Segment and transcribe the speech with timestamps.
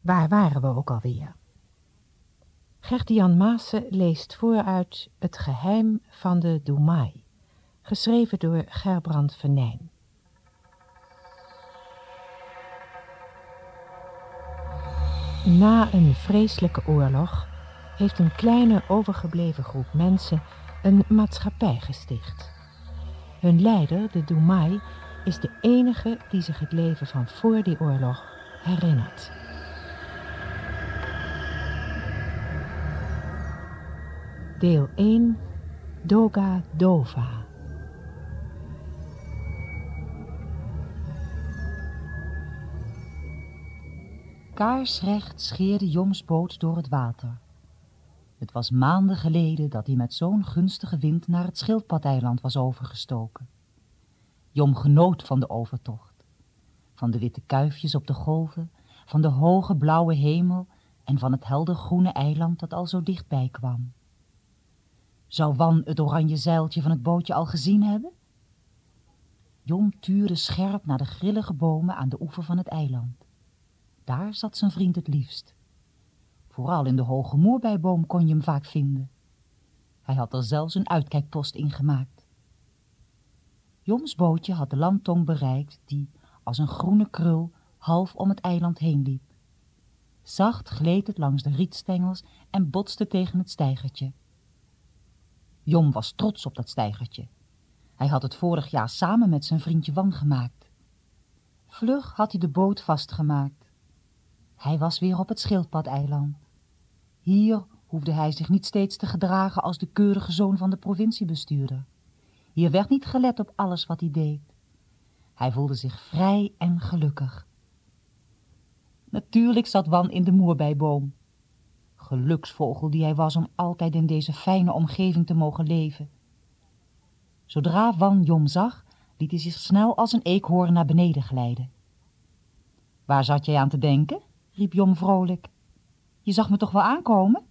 [0.00, 1.34] Waar waren we ook alweer?
[2.80, 7.24] Gert-Jan Maassen leest vooruit Het geheim van de Doemai,
[7.82, 9.90] geschreven door Gerbrand Venijn.
[15.44, 17.48] Na een vreselijke oorlog
[17.96, 20.42] heeft een kleine overgebleven groep mensen
[20.82, 22.50] een maatschappij gesticht.
[23.40, 24.80] Hun leider, de Doemai,
[25.24, 28.24] is de enige die zich het leven van voor die oorlog
[28.62, 29.49] herinnert.
[34.60, 35.38] Deel 1
[36.02, 37.46] Doga Dova
[44.54, 47.38] Kaarsrecht scheerde Joms boot door het water.
[48.38, 53.48] Het was maanden geleden dat hij met zo'n gunstige wind naar het Schildpadeiland was overgestoken.
[54.50, 56.24] Jom genoot van de overtocht,
[56.94, 58.70] van de witte kuifjes op de golven,
[59.06, 60.66] van de hoge blauwe hemel
[61.04, 63.92] en van het helder groene eiland dat al zo dichtbij kwam.
[65.30, 68.10] Zou Wan het oranje zeiltje van het bootje al gezien hebben?
[69.62, 73.26] Jom tuurde scherp naar de grillige bomen aan de oever van het eiland.
[74.04, 75.54] Daar zat zijn vriend het liefst.
[76.48, 79.10] Vooral in de hoge moerbijboom kon je hem vaak vinden.
[80.02, 82.26] Hij had er zelfs een uitkijkpost in gemaakt.
[83.82, 86.10] Joms bootje had de landtong bereikt die,
[86.42, 89.22] als een groene krul, half om het eiland heen liep.
[90.22, 94.12] Zacht gleed het langs de rietstengels en botste tegen het steigertje.
[95.62, 97.28] Jom was trots op dat steigertje.
[97.94, 100.70] Hij had het vorig jaar samen met zijn vriendje Wan gemaakt.
[101.66, 103.70] Vlug had hij de boot vastgemaakt.
[104.56, 106.36] Hij was weer op het schildpadeiland.
[107.20, 111.84] Hier hoefde hij zich niet steeds te gedragen als de keurige zoon van de provinciebestuurder.
[112.52, 114.40] Hier werd niet gelet op alles wat hij deed.
[115.34, 117.46] Hij voelde zich vrij en gelukkig.
[119.04, 121.14] Natuurlijk zat Wan in de moerbijboom.
[122.10, 126.10] Geluksvogel die hij was om altijd in deze fijne omgeving te mogen leven.
[127.44, 128.84] Zodra Wan Jom zag,
[129.16, 131.70] liet hij zich snel als een eekhoorn naar beneden glijden.
[133.04, 134.20] Waar zat jij aan te denken?
[134.52, 135.48] riep Jom vrolijk.
[136.20, 137.42] Je zag me toch wel aankomen?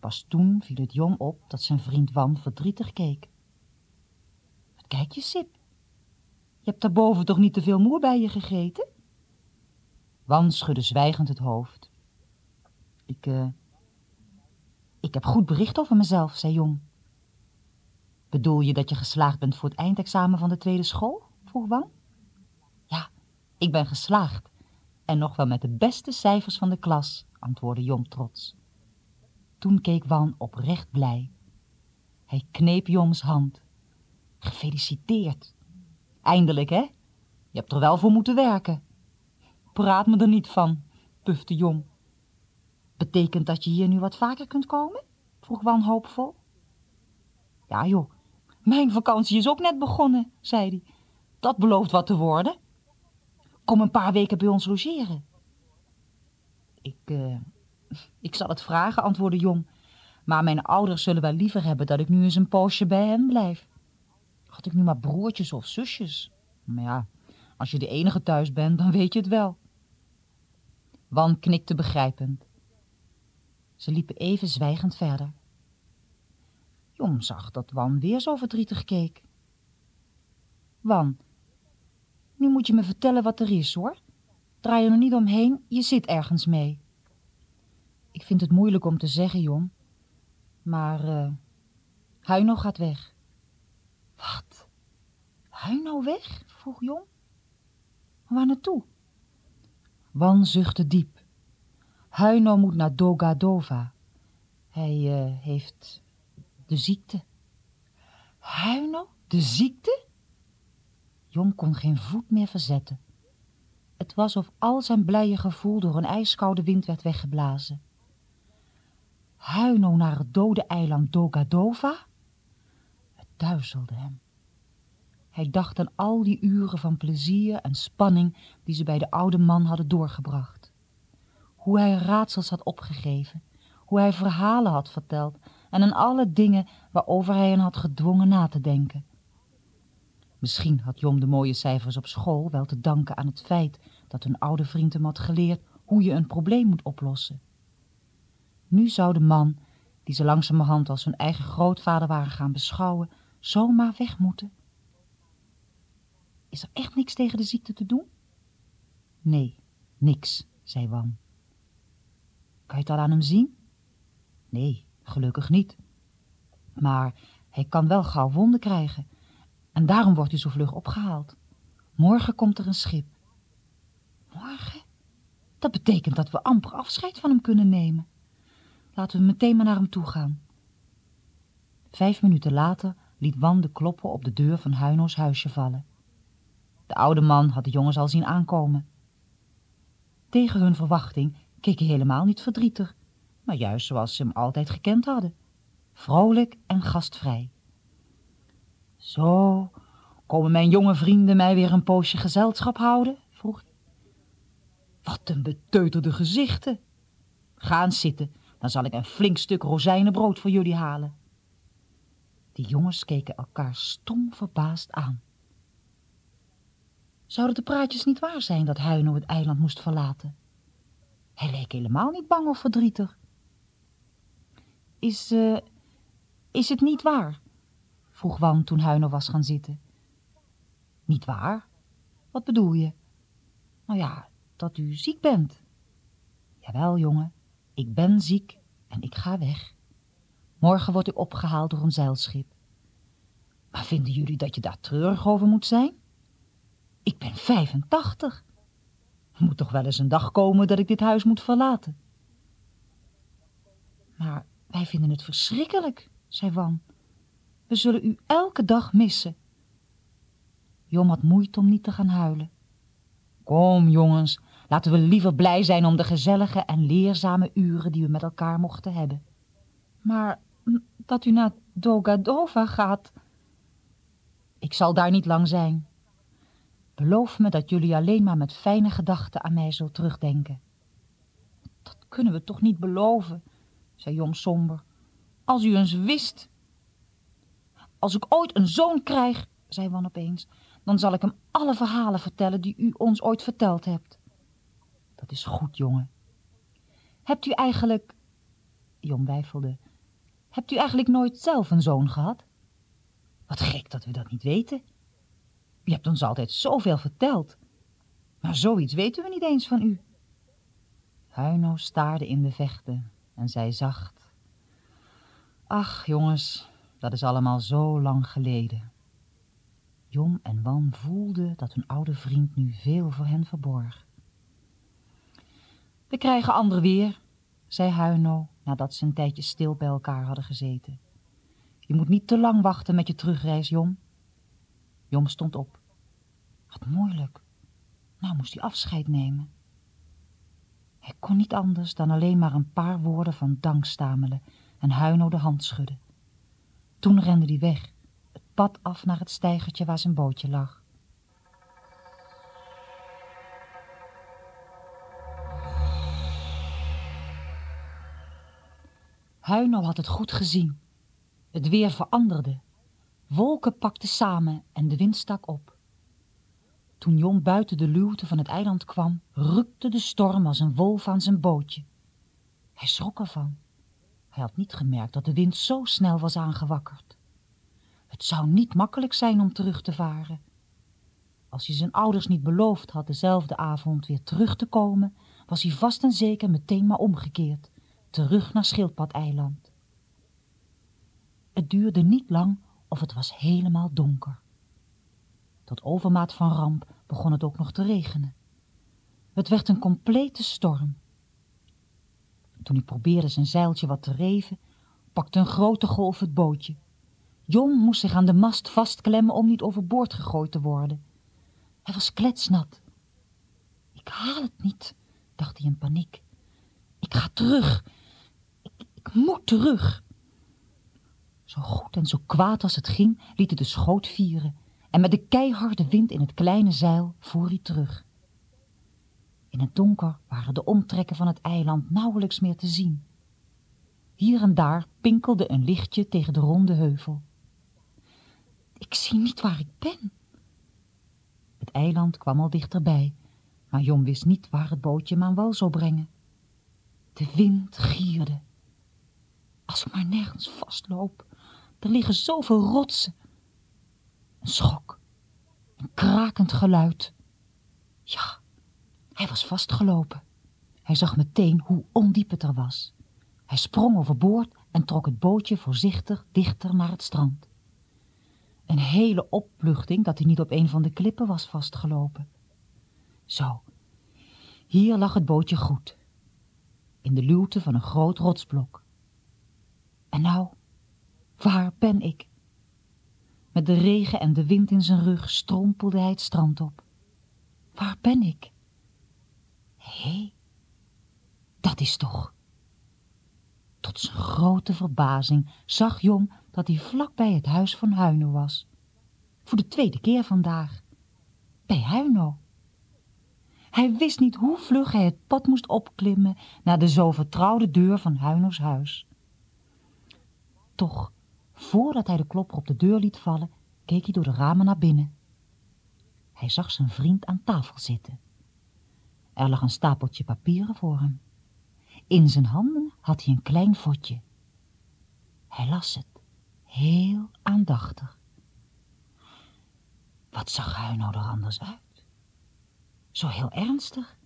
[0.00, 3.28] Pas toen viel het Jom op dat zijn vriend Wan verdrietig keek.
[4.76, 5.54] Wat kijk je, Sip?
[6.60, 8.88] Je hebt daarboven toch niet te veel moer bij je gegeten?
[10.24, 11.92] Wan schudde zwijgend het hoofd.
[13.06, 13.46] Ik, uh,
[15.00, 16.82] ik heb goed bericht over mezelf, zei Jom.
[18.28, 21.22] Bedoel je dat je geslaagd bent voor het eindexamen van de tweede school?
[21.44, 21.90] vroeg Wan.
[22.84, 23.08] Ja,
[23.58, 24.50] ik ben geslaagd.
[25.04, 28.56] En nog wel met de beste cijfers van de klas, antwoordde Jom trots.
[29.58, 31.30] Toen keek Wan oprecht blij.
[32.24, 33.62] Hij kneep Joms hand.
[34.38, 35.54] Gefeliciteerd.
[36.22, 36.90] Eindelijk, hè?
[37.50, 38.82] Je hebt er wel voor moeten werken.
[39.72, 40.82] Praat me er niet van,
[41.22, 41.84] pufte Jom.
[43.04, 45.02] Betekent dat je hier nu wat vaker kunt komen?
[45.40, 46.34] vroeg Wan hoopvol.
[47.68, 48.10] Ja, joh,
[48.62, 50.82] mijn vakantie is ook net begonnen, zei hij.
[51.40, 52.56] Dat belooft wat te worden.
[53.64, 55.24] Kom een paar weken bij ons logeren.
[56.82, 57.40] Ik, uh,
[58.20, 59.66] ik zal het vragen, antwoordde Jong.
[60.24, 63.26] Maar mijn ouders zullen wel liever hebben dat ik nu eens een poosje bij hen
[63.26, 63.68] blijf.
[64.46, 66.30] Had ik nu maar broertjes of zusjes?
[66.64, 67.06] Maar ja,
[67.56, 69.56] als je de enige thuis bent, dan weet je het wel.
[71.08, 72.44] Wan knikte begrijpend.
[73.76, 75.32] Ze liepen even zwijgend verder.
[76.92, 79.22] Jom zag dat Wan weer zo verdrietig keek.
[80.80, 81.16] Wan,
[82.36, 83.98] nu moet je me vertellen wat er is, hoor.
[84.60, 86.80] Draai er nog niet omheen, je zit ergens mee.
[88.10, 89.72] Ik vind het moeilijk om te zeggen, Jom.
[90.62, 91.32] Maar uh,
[92.20, 93.14] Huino gaat weg.
[94.16, 94.68] Wat?
[95.48, 96.42] Huino weg?
[96.46, 97.02] vroeg Jom.
[98.28, 98.84] Waar naartoe?
[100.10, 101.13] Wan zuchtte diep.
[102.14, 103.92] Huino moet naar Dogadova.
[104.70, 106.02] Hij uh, heeft
[106.66, 107.22] de ziekte.
[108.38, 109.08] Huino?
[109.26, 110.04] De ziekte?
[111.28, 113.00] Jong kon geen voet meer verzetten.
[113.96, 117.82] Het was of al zijn blije gevoel door een ijskoude wind werd weggeblazen.
[119.36, 122.06] Huino naar het dode eiland Dogadova?
[123.14, 124.20] Het duizelde hem.
[125.30, 129.38] Hij dacht aan al die uren van plezier en spanning die ze bij de oude
[129.38, 130.73] man hadden doorgebracht.
[131.64, 133.42] Hoe hij raadsels had opgegeven,
[133.76, 135.38] hoe hij verhalen had verteld
[135.70, 139.04] en aan alle dingen waarover hij hen had gedwongen na te denken.
[140.38, 143.78] Misschien had Jom de mooie cijfers op school wel te danken aan het feit
[144.08, 147.40] dat hun oude vriend hem had geleerd hoe je een probleem moet oplossen.
[148.68, 149.56] Nu zou de man,
[150.02, 154.52] die ze langzamerhand als hun eigen grootvader waren gaan beschouwen, zomaar weg moeten.
[156.48, 158.04] Is er echt niks tegen de ziekte te doen?
[159.20, 159.56] Nee,
[159.98, 161.16] niks, zei Wan.
[162.66, 163.56] Kan je het al aan hem zien?
[164.48, 165.76] Nee, gelukkig niet.
[166.72, 167.14] Maar
[167.50, 169.06] hij kan wel gauw wonden krijgen.
[169.72, 171.36] En daarom wordt hij zo vlug opgehaald.
[171.94, 173.06] Morgen komt er een schip.
[174.32, 174.80] Morgen?
[175.58, 178.06] Dat betekent dat we amper afscheid van hem kunnen nemen.
[178.94, 180.40] Laten we meteen maar naar hem toe gaan.
[181.90, 185.86] Vijf minuten later liet Wan de kloppen op de deur van Huino's huisje vallen.
[186.86, 188.86] De oude man had de jongens al zien aankomen.
[190.28, 192.96] Tegen hun verwachting hij helemaal niet verdrietig,
[193.42, 195.34] maar juist zoals ze hem altijd gekend hadden.
[195.92, 197.50] Vrolijk en gastvrij.
[198.96, 199.70] Zo,
[200.26, 203.18] komen mijn jonge vrienden mij weer een poosje gezelschap houden?
[203.30, 203.72] vroeg hij.
[205.02, 206.80] Wat een beteuterde gezichten.
[207.54, 211.14] Ga eens zitten, dan zal ik een flink stuk rozijnenbrood voor jullie halen.
[212.52, 215.20] De jongens keken elkaar stom verbaasd aan.
[217.26, 220.36] Zouden de praatjes niet waar zijn dat Huino het eiland moest verlaten?
[221.34, 223.18] Hij leek helemaal niet bang of verdrietig.
[224.98, 225.58] Is, uh,
[226.50, 227.40] is het niet waar?
[228.10, 229.80] vroeg Wan toen Huino was gaan zitten.
[231.04, 231.66] Niet waar?
[232.30, 232.92] Wat bedoel je?
[233.86, 235.62] Nou ja, dat u ziek bent.
[236.58, 237.32] Jawel, jongen,
[237.74, 238.58] ik ben ziek
[238.88, 239.74] en ik ga weg.
[240.58, 242.54] Morgen word ik opgehaald door een zeilschip.
[243.70, 245.94] Maar vinden jullie dat je daar treurig over moet zijn?
[247.02, 248.44] Ik ben 85.
[249.34, 251.96] Er moet toch wel eens een dag komen dat ik dit huis moet verlaten.
[254.16, 256.80] Maar wij vinden het verschrikkelijk, zei Wan.
[257.66, 259.36] We zullen u elke dag missen.
[260.86, 262.50] Jom had moeite om niet te gaan huilen.
[263.44, 268.08] Kom, jongens, laten we liever blij zijn om de gezellige en leerzame uren die we
[268.08, 269.22] met elkaar mochten hebben.
[270.00, 270.38] Maar
[270.96, 273.12] dat u naar Dogadova gaat...
[274.58, 275.86] Ik zal daar niet lang zijn.
[276.94, 280.60] Beloof me dat jullie alleen maar met fijne gedachten aan mij zult terugdenken.
[281.82, 283.42] Dat kunnen we toch niet beloven,
[283.94, 284.82] zei Jom somber.
[285.44, 286.48] Als u eens wist.
[287.98, 290.48] Als ik ooit een zoon krijg, zei Wan opeens,
[290.82, 294.18] dan zal ik hem alle verhalen vertellen die u ons ooit verteld hebt.
[295.14, 296.10] Dat is goed, jongen.
[297.22, 298.14] Hebt u eigenlijk,
[299.00, 299.78] Jom wijfelde,
[300.48, 302.44] hebt u eigenlijk nooit zelf een zoon gehad?
[303.46, 304.82] Wat gek dat we dat niet weten.
[305.84, 307.56] U hebt ons altijd zoveel verteld.
[308.40, 310.00] Maar zoiets weten we niet eens van u.
[311.28, 314.32] Huino staarde in de vechten en zei zacht.
[315.66, 318.92] Ach, jongens, dat is allemaal zo lang geleden.
[320.08, 324.06] Jom en Wan voelden dat hun oude vriend nu veel voor hen verborg.
[326.08, 327.20] We krijgen ander weer,
[327.66, 330.98] zei Huino nadat ze een tijdje stil bij elkaar hadden gezeten.
[331.80, 333.98] Je moet niet te lang wachten met je terugreis, Jom.
[335.14, 335.78] Jom stond op.
[336.68, 337.40] Wat moeilijk.
[338.18, 339.50] Nou moest hij afscheid nemen.
[341.00, 344.42] Hij kon niet anders dan alleen maar een paar woorden van dank stamelen
[344.78, 345.98] en Huino de hand schudden.
[346.98, 347.92] Toen rende hij weg,
[348.32, 350.82] het pad af naar het steigertje waar zijn bootje lag.
[359.40, 360.78] Huino had het goed gezien.
[361.50, 362.60] Het weer veranderde.
[363.26, 365.76] Wolken pakten samen en de wind stak op.
[366.98, 371.08] Toen Jon buiten de luwte van het eiland kwam, rukte de storm als een wolf
[371.08, 371.84] aan zijn bootje.
[372.72, 373.56] Hij schrok ervan.
[374.28, 377.16] Hij had niet gemerkt dat de wind zo snel was aangewakkerd.
[378.06, 380.40] Het zou niet makkelijk zijn om terug te varen.
[381.48, 385.14] Als hij zijn ouders niet beloofd had dezelfde avond weer terug te komen,
[385.46, 387.70] was hij vast en zeker meteen maar omgekeerd,
[388.10, 389.70] terug naar Schildpad-eiland.
[391.52, 392.58] Het duurde niet lang
[392.94, 394.40] of het was helemaal donker.
[395.64, 398.34] Tot overmaat van ramp begon het ook nog te regenen.
[399.32, 400.96] Het werd een complete storm.
[402.62, 404.58] Toen hij probeerde zijn zeiltje wat te reven,
[405.12, 406.76] pakte een grote golf het bootje.
[407.44, 411.04] Jon moest zich aan de mast vastklemmen om niet overboord gegooid te worden.
[411.82, 412.80] Hij was kletsnat.
[413.92, 414.94] Ik haal het niet,
[415.34, 416.22] dacht hij in paniek.
[416.98, 417.84] Ik ga terug.
[418.62, 420.03] Ik, ik moet terug.
[421.54, 424.54] Zo goed en zo kwaad als het ging, liet hij de schoot vieren
[424.90, 428.04] en met de keiharde wind in het kleine zeil voer hij terug.
[429.48, 433.02] In het donker waren de omtrekken van het eiland nauwelijks meer te zien.
[434.14, 437.22] Hier en daar pinkelde een lichtje tegen de ronde heuvel.
[438.78, 440.12] Ik zie niet waar ik ben.
[441.58, 443.14] Het eiland kwam al dichterbij,
[443.68, 446.08] maar Jon wist niet waar het bootje hem aan wal zou brengen.
[447.12, 448.40] De wind gierde.
[449.64, 451.26] Als ik maar nergens vastloop,
[451.84, 453.14] er liggen zoveel rotsen.
[454.40, 454.98] Een schok,
[455.76, 457.12] een krakend geluid.
[458.02, 458.38] Ja,
[459.12, 460.22] hij was vastgelopen.
[460.82, 462.92] Hij zag meteen hoe ondiep het er was.
[463.46, 467.48] Hij sprong overboord en trok het bootje voorzichtig dichter naar het strand.
[468.66, 472.28] Een hele opluchting dat hij niet op een van de klippen was vastgelopen.
[473.24, 473.62] Zo,
[474.66, 475.96] hier lag het bootje goed,
[477.00, 478.82] in de luwte van een groot rotsblok.
[480.08, 480.48] En nou,
[481.44, 482.26] waar ben ik?
[483.52, 486.82] Met de regen en de wind in zijn rug strompelde hij het strand op.
[487.74, 488.50] Waar ben ik?
[489.76, 490.32] Hé,
[491.60, 492.32] dat is toch...
[493.80, 498.66] Tot zijn grote verbazing zag Jong dat hij vlak bij het huis van Huino was.
[499.42, 500.82] Voor de tweede keer vandaag.
[501.66, 502.38] Bij Huino.
[503.70, 507.98] Hij wist niet hoe vlug hij het pad moest opklimmen naar de zo vertrouwde deur
[507.98, 509.06] van Huino's huis.
[510.74, 511.12] Toch,
[511.64, 513.50] voordat hij de klopper op de deur liet vallen,
[513.84, 515.16] keek hij door de ramen naar binnen.
[516.32, 518.20] Hij zag zijn vriend aan tafel zitten.
[519.32, 521.20] Er lag een stapeltje papieren voor hem.
[522.06, 524.20] In zijn handen had hij een klein vodje.
[525.48, 526.06] Hij las het,
[526.62, 528.18] heel aandachtig.
[530.30, 532.06] Wat zag hij nou er anders uit?
[533.10, 534.16] Zo heel ernstig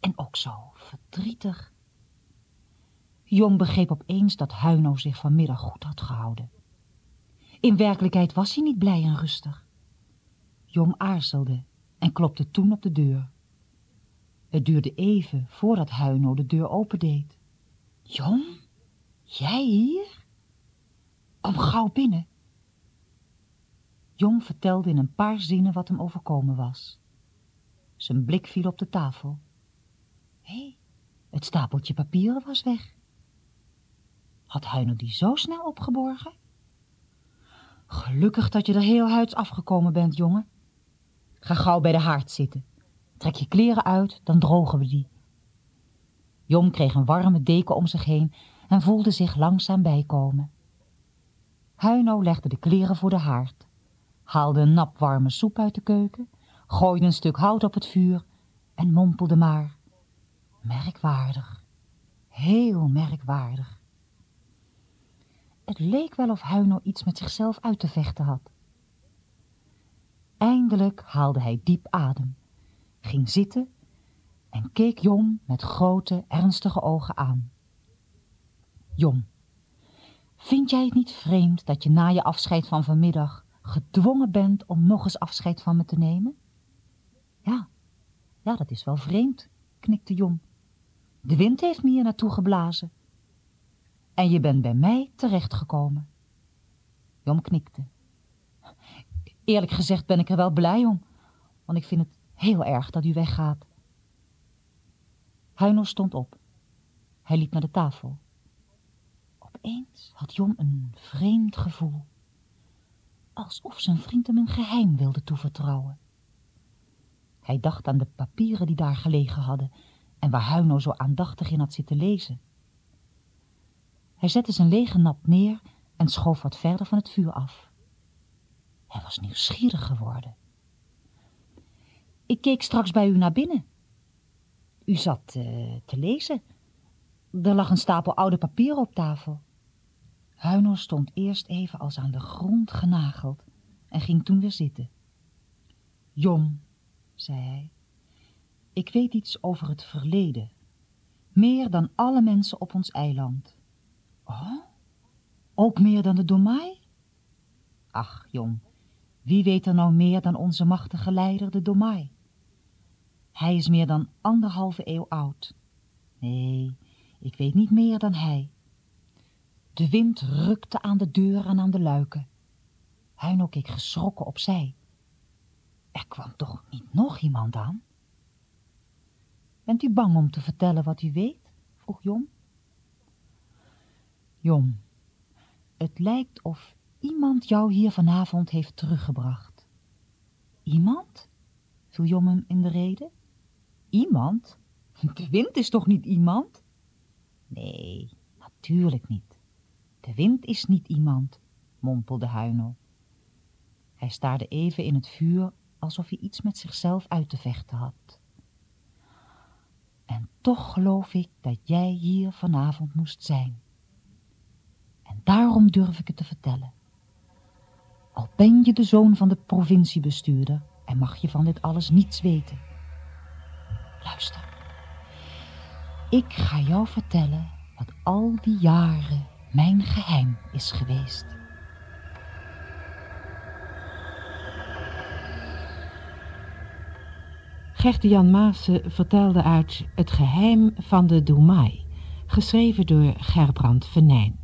[0.00, 1.72] en ook zo verdrietig.
[3.32, 6.50] Jong begreep opeens dat Huino zich vanmiddag goed had gehouden.
[7.60, 9.66] In werkelijkheid was hij niet blij en rustig.
[10.64, 11.62] Jong aarzelde
[11.98, 13.30] en klopte toen op de deur.
[14.48, 17.38] Het duurde even voordat Huino de deur opendeed.
[18.02, 18.44] Jong,
[19.22, 20.24] jij hier?
[21.40, 22.26] Kom gauw binnen.
[24.14, 26.98] Jong vertelde in een paar zinnen wat hem overkomen was.
[27.96, 29.38] Zijn blik viel op de tafel.
[30.40, 30.76] Hé, hey,
[31.28, 32.98] het stapeltje papieren was weg.
[34.50, 36.32] Had Huino die zo snel opgeborgen?
[37.86, 40.48] Gelukkig dat je er heel huids afgekomen bent, jongen.
[41.40, 42.64] Ga gauw bij de haard zitten.
[43.16, 45.06] Trek je kleren uit, dan drogen we die.
[46.44, 48.32] Jom kreeg een warme deken om zich heen
[48.68, 50.50] en voelde zich langzaam bijkomen.
[51.74, 53.66] Huino legde de kleren voor de haard,
[54.22, 56.28] haalde een nap warme soep uit de keuken,
[56.66, 58.24] gooide een stuk hout op het vuur
[58.74, 59.76] en mompelde maar.
[60.60, 61.64] Merkwaardig,
[62.28, 63.79] heel merkwaardig.
[65.70, 68.50] Het leek wel of Huino iets met zichzelf uit te vechten had.
[70.36, 72.36] Eindelijk haalde hij diep adem,
[73.00, 73.68] ging zitten
[74.48, 77.50] en keek Jom met grote, ernstige ogen aan.
[78.94, 79.26] Jom,
[80.36, 84.86] vind jij het niet vreemd dat je na je afscheid van vanmiddag gedwongen bent om
[84.86, 86.36] nog eens afscheid van me te nemen?
[87.40, 87.68] Ja,
[88.42, 89.48] ja, dat is wel vreemd,
[89.80, 90.40] knikte Jom.
[91.20, 92.90] De wind heeft me hier naartoe geblazen.
[94.20, 96.08] En je bent bij mij terechtgekomen.
[97.22, 97.84] Jom knikte.
[99.44, 101.02] Eerlijk gezegd ben ik er wel blij om,
[101.64, 103.66] want ik vind het heel erg dat u weggaat.
[105.52, 106.38] Huino stond op.
[107.22, 108.18] Hij liep naar de tafel.
[109.38, 112.04] Opeens had Jom een vreemd gevoel.
[113.32, 115.98] Alsof zijn vriend hem een geheim wilde toevertrouwen.
[117.40, 119.72] Hij dacht aan de papieren die daar gelegen hadden
[120.18, 122.40] en waar Huino zo aandachtig in had zitten lezen.
[124.20, 125.60] Hij zette zijn lege nap neer
[125.96, 127.70] en schoof wat verder van het vuur af.
[128.86, 130.36] Hij was nieuwsgierig geworden.
[132.26, 133.64] Ik keek straks bij u naar binnen.
[134.84, 135.44] U zat uh,
[135.84, 136.42] te lezen.
[137.42, 139.40] Er lag een stapel oude papieren op tafel.
[140.34, 143.44] Huino stond eerst even als aan de grond genageld
[143.88, 144.90] en ging toen weer zitten.
[146.12, 146.58] Jong,
[147.14, 147.70] zei hij,
[148.72, 150.50] ik weet iets over het verleden.
[151.28, 153.58] Meer dan alle mensen op ons eiland.
[155.54, 156.78] Ook meer dan de Domai?
[157.90, 158.58] Ach, jong,
[159.22, 162.10] wie weet er nou meer dan onze machtige leider, de Domai?
[163.32, 165.54] Hij is meer dan anderhalve eeuw oud.
[166.18, 166.76] Nee,
[167.18, 168.50] ik weet niet meer dan hij.
[169.72, 172.28] De wind rukte aan de deur en aan de luiken.
[173.14, 174.74] Huino keek geschrokken opzij.
[175.92, 177.82] Er kwam toch niet nog iemand aan?
[179.64, 181.50] Bent u bang om te vertellen wat u weet?
[181.76, 182.28] vroeg Jom.
[184.42, 184.80] Jom,
[185.76, 189.66] het lijkt of iemand jou hier vanavond heeft teruggebracht.
[190.62, 191.28] Iemand?
[191.88, 193.10] viel Jom hem in de rede.
[193.88, 194.58] Iemand?
[195.14, 196.62] De wind is toch niet iemand?
[197.46, 199.38] Nee, natuurlijk niet.
[200.00, 201.40] De wind is niet iemand,
[201.78, 202.74] mompelde Huino.
[203.94, 208.20] Hij staarde even in het vuur alsof hij iets met zichzelf uit te vechten had.
[210.04, 213.60] En toch geloof ik dat jij hier vanavond moest zijn.
[215.10, 216.72] En daarom durf ik het te vertellen.
[218.12, 222.20] Al ben je de zoon van de provinciebestuurder en mag je van dit alles niets
[222.20, 222.58] weten.
[224.04, 224.48] Luister.
[226.10, 231.26] Ik ga jou vertellen wat al die jaren mijn geheim is geweest.
[237.72, 241.84] Gerte Jan Maassen vertelde uit Het geheim van de Doemai,
[242.26, 244.39] geschreven door Gerbrand Venijn.